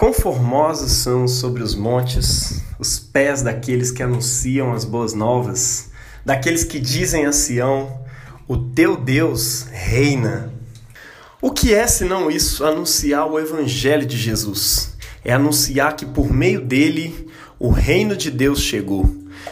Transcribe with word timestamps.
Quão 0.00 0.14
formosos 0.14 0.92
são 0.92 1.28
sobre 1.28 1.62
os 1.62 1.74
montes 1.74 2.62
os 2.78 2.98
pés 2.98 3.42
daqueles 3.42 3.90
que 3.90 4.02
anunciam 4.02 4.72
as 4.72 4.82
boas 4.82 5.12
novas, 5.12 5.90
daqueles 6.24 6.64
que 6.64 6.80
dizem 6.80 7.26
a 7.26 7.32
Sião: 7.32 8.00
O 8.48 8.56
teu 8.56 8.96
Deus 8.96 9.66
reina. 9.70 10.54
O 11.42 11.50
que 11.50 11.74
é 11.74 11.86
senão 11.86 12.30
isso 12.30 12.64
anunciar 12.64 13.30
o 13.30 13.38
evangelho 13.38 14.06
de 14.06 14.16
Jesus? 14.16 14.96
É 15.22 15.34
anunciar 15.34 15.94
que 15.94 16.06
por 16.06 16.32
meio 16.32 16.62
dele 16.62 17.28
o 17.58 17.68
reino 17.68 18.16
de 18.16 18.30
Deus 18.30 18.62
chegou. 18.62 19.04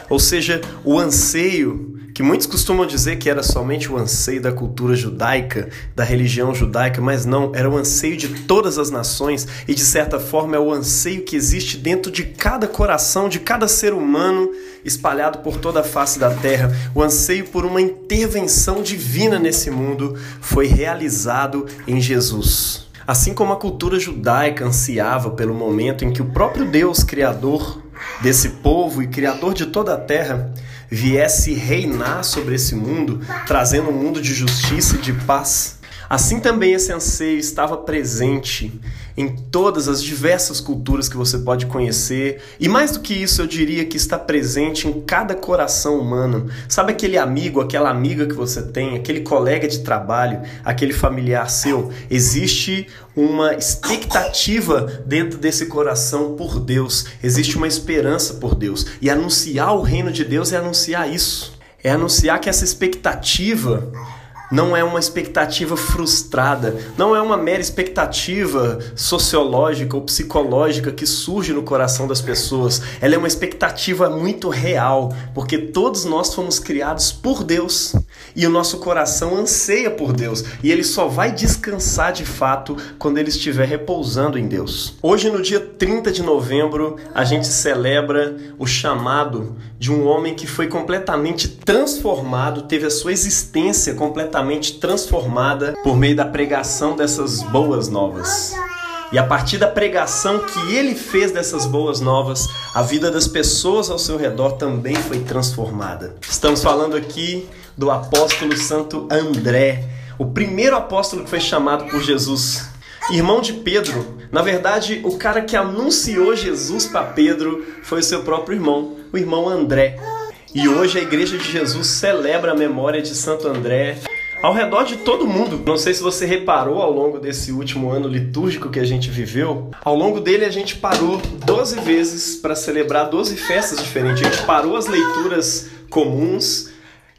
Ou 0.09 0.17
seja, 0.17 0.61
o 0.83 0.97
anseio 0.97 1.98
que 2.19 2.23
muitos 2.23 2.47
costumam 2.47 2.85
dizer 2.85 3.15
que 3.15 3.29
era 3.29 3.41
somente 3.41 3.89
o 3.89 3.95
anseio 3.95 4.41
da 4.41 4.51
cultura 4.51 4.93
judaica, 4.93 5.69
da 5.95 6.03
religião 6.03 6.53
judaica, 6.53 6.99
mas 6.99 7.25
não, 7.25 7.55
era 7.55 7.69
o 7.69 7.77
anseio 7.77 8.17
de 8.17 8.27
todas 8.41 8.77
as 8.77 8.91
nações 8.91 9.47
e 9.65 9.73
de 9.73 9.79
certa 9.79 10.19
forma 10.19 10.57
é 10.57 10.59
o 10.59 10.69
anseio 10.69 11.21
que 11.21 11.37
existe 11.37 11.77
dentro 11.77 12.11
de 12.11 12.25
cada 12.25 12.67
coração, 12.67 13.29
de 13.29 13.39
cada 13.39 13.69
ser 13.69 13.93
humano 13.93 14.51
espalhado 14.83 15.37
por 15.39 15.55
toda 15.55 15.79
a 15.79 15.83
face 15.83 16.19
da 16.19 16.29
terra. 16.29 16.75
O 16.93 17.01
anseio 17.01 17.45
por 17.45 17.63
uma 17.63 17.79
intervenção 17.79 18.83
divina 18.83 19.39
nesse 19.39 19.71
mundo 19.71 20.19
foi 20.41 20.67
realizado 20.67 21.67
em 21.87 22.01
Jesus. 22.01 22.89
Assim 23.07 23.33
como 23.33 23.53
a 23.53 23.57
cultura 23.57 23.97
judaica 23.97 24.65
ansiava 24.65 25.29
pelo 25.29 25.53
momento 25.53 26.03
em 26.03 26.11
que 26.11 26.21
o 26.21 26.25
próprio 26.25 26.65
Deus, 26.65 27.01
Criador 27.01 27.81
desse 28.21 28.49
povo 28.49 29.01
e 29.01 29.07
Criador 29.07 29.53
de 29.53 29.67
toda 29.67 29.93
a 29.93 29.97
terra, 29.97 30.53
viesse 30.89 31.53
reinar 31.53 32.23
sobre 32.23 32.55
esse 32.55 32.75
mundo, 32.75 33.21
trazendo 33.45 33.89
um 33.89 33.93
mundo 33.93 34.21
de 34.21 34.33
justiça 34.33 34.95
e 34.95 34.99
de 34.99 35.13
paz. 35.13 35.77
Assim 36.09 36.39
também 36.39 36.73
esse 36.73 36.91
anseio 36.91 37.37
estava 37.37 37.77
presente 37.77 38.79
em 39.19 39.27
todas 39.27 39.89
as 39.89 40.01
diversas 40.01 40.61
culturas 40.61 41.09
que 41.09 41.17
você 41.17 41.39
pode 41.39 41.65
conhecer, 41.65 42.41
e 42.57 42.69
mais 42.69 42.91
do 42.91 43.01
que 43.01 43.13
isso, 43.13 43.41
eu 43.41 43.47
diria 43.47 43.83
que 43.83 43.97
está 43.97 44.17
presente 44.17 44.87
em 44.87 45.01
cada 45.01 45.35
coração 45.35 45.99
humano. 45.99 46.49
Sabe 46.69 46.93
aquele 46.93 47.17
amigo, 47.17 47.59
aquela 47.59 47.89
amiga 47.89 48.25
que 48.25 48.33
você 48.33 48.61
tem, 48.61 48.95
aquele 48.95 49.19
colega 49.19 49.67
de 49.67 49.79
trabalho, 49.79 50.41
aquele 50.63 50.93
familiar 50.93 51.49
seu? 51.49 51.91
Existe 52.09 52.87
uma 53.13 53.53
expectativa 53.55 55.03
dentro 55.05 55.37
desse 55.37 55.65
coração 55.65 56.37
por 56.37 56.57
Deus, 56.57 57.07
existe 57.21 57.57
uma 57.57 57.67
esperança 57.67 58.35
por 58.35 58.55
Deus, 58.55 58.85
e 59.01 59.09
anunciar 59.09 59.75
o 59.75 59.81
reino 59.81 60.13
de 60.13 60.23
Deus 60.23 60.53
é 60.53 60.57
anunciar 60.57 61.13
isso. 61.13 61.59
É 61.83 61.91
anunciar 61.91 62.39
que 62.39 62.49
essa 62.49 62.63
expectativa 62.63 63.91
não 64.51 64.75
é 64.75 64.83
uma 64.83 64.99
expectativa 64.99 65.77
frustrada, 65.77 66.75
não 66.97 67.15
é 67.15 67.21
uma 67.21 67.37
mera 67.37 67.61
expectativa 67.61 68.79
sociológica 68.95 69.95
ou 69.95 70.01
psicológica 70.01 70.91
que 70.91 71.05
surge 71.05 71.53
no 71.53 71.63
coração 71.63 72.07
das 72.07 72.21
pessoas. 72.21 72.81
Ela 72.99 73.15
é 73.15 73.17
uma 73.17 73.27
expectativa 73.27 74.09
muito 74.09 74.49
real, 74.49 75.13
porque 75.33 75.57
todos 75.57 76.05
nós 76.05 76.33
fomos 76.33 76.57
criados 76.57 77.11
por 77.11 77.43
Deus 77.43 77.95
e 78.35 78.45
o 78.47 78.49
nosso 78.49 78.79
coração 78.79 79.37
anseia 79.37 79.91
por 79.91 80.13
Deus 80.13 80.43
e 80.63 80.71
ele 80.71 80.83
só 80.83 81.07
vai 81.07 81.31
descansar 81.31 82.11
de 82.11 82.25
fato 82.25 82.75
quando 82.97 83.17
ele 83.17 83.29
estiver 83.29 83.67
repousando 83.67 84.37
em 84.37 84.47
Deus. 84.47 84.97
Hoje, 85.01 85.29
no 85.29 85.41
dia 85.41 85.59
30 85.59 86.11
de 86.11 86.23
novembro, 86.23 86.97
a 87.13 87.23
gente 87.23 87.47
celebra 87.47 88.35
o 88.57 88.65
chamado 88.65 89.55
de 89.77 89.91
um 89.91 90.05
homem 90.07 90.33
que 90.33 90.47
foi 90.47 90.67
completamente 90.67 91.47
transformado, 91.47 92.63
teve 92.63 92.85
a 92.85 92.89
sua 92.89 93.11
existência 93.11 93.93
completamente 93.93 94.38
transformada 94.79 95.75
por 95.83 95.97
meio 95.97 96.15
da 96.15 96.25
pregação 96.25 96.95
dessas 96.95 97.43
boas 97.43 97.89
novas. 97.89 98.55
E 99.11 99.17
a 99.17 99.23
partir 99.23 99.57
da 99.57 99.67
pregação 99.67 100.39
que 100.39 100.75
ele 100.75 100.93
fez 100.93 101.31
dessas 101.31 101.65
boas 101.65 101.99
novas, 101.99 102.47
a 102.73 102.81
vida 102.81 103.09
das 103.09 103.27
pessoas 103.27 103.89
ao 103.89 103.97
seu 103.97 104.17
redor 104.17 104.53
também 104.53 104.95
foi 104.95 105.19
transformada. 105.19 106.15
Estamos 106.21 106.61
falando 106.61 106.95
aqui 106.95 107.47
do 107.75 107.89
apóstolo 107.89 108.55
Santo 108.55 109.07
André, 109.11 109.83
o 110.17 110.27
primeiro 110.27 110.75
apóstolo 110.75 111.23
que 111.23 111.29
foi 111.29 111.39
chamado 111.39 111.85
por 111.85 112.01
Jesus. 112.01 112.69
Irmão 113.11 113.41
de 113.41 113.53
Pedro, 113.53 114.17
na 114.31 114.41
verdade, 114.41 115.01
o 115.03 115.17
cara 115.17 115.41
que 115.41 115.55
anunciou 115.55 116.35
Jesus 116.35 116.85
para 116.85 117.05
Pedro 117.05 117.65
foi 117.81 118.01
o 118.01 118.03
seu 118.03 118.21
próprio 118.21 118.55
irmão, 118.55 118.97
o 119.11 119.17
irmão 119.17 119.49
André. 119.49 119.97
E 120.53 120.67
hoje 120.67 120.97
a 120.97 121.01
Igreja 121.01 121.37
de 121.37 121.51
Jesus 121.51 121.85
celebra 121.87 122.53
a 122.53 122.55
memória 122.55 123.01
de 123.01 123.13
Santo 123.13 123.47
André, 123.47 123.97
ao 124.41 124.53
redor 124.53 124.83
de 124.83 124.97
todo 124.97 125.27
mundo. 125.27 125.61
Não 125.65 125.77
sei 125.77 125.93
se 125.93 126.01
você 126.01 126.25
reparou 126.25 126.81
ao 126.81 126.91
longo 126.91 127.19
desse 127.19 127.51
último 127.51 127.91
ano 127.91 128.07
litúrgico 128.07 128.69
que 128.69 128.79
a 128.79 128.85
gente 128.85 129.09
viveu, 129.09 129.71
ao 129.83 129.95
longo 129.95 130.19
dele 130.19 130.45
a 130.45 130.49
gente 130.49 130.75
parou 130.75 131.21
12 131.45 131.79
vezes 131.81 132.35
para 132.35 132.55
celebrar 132.55 133.09
12 133.09 133.35
festas 133.35 133.79
diferentes. 133.79 134.25
A 134.25 134.29
gente 134.29 134.45
parou 134.45 134.75
as 134.75 134.87
leituras 134.87 135.69
comuns 135.89 136.69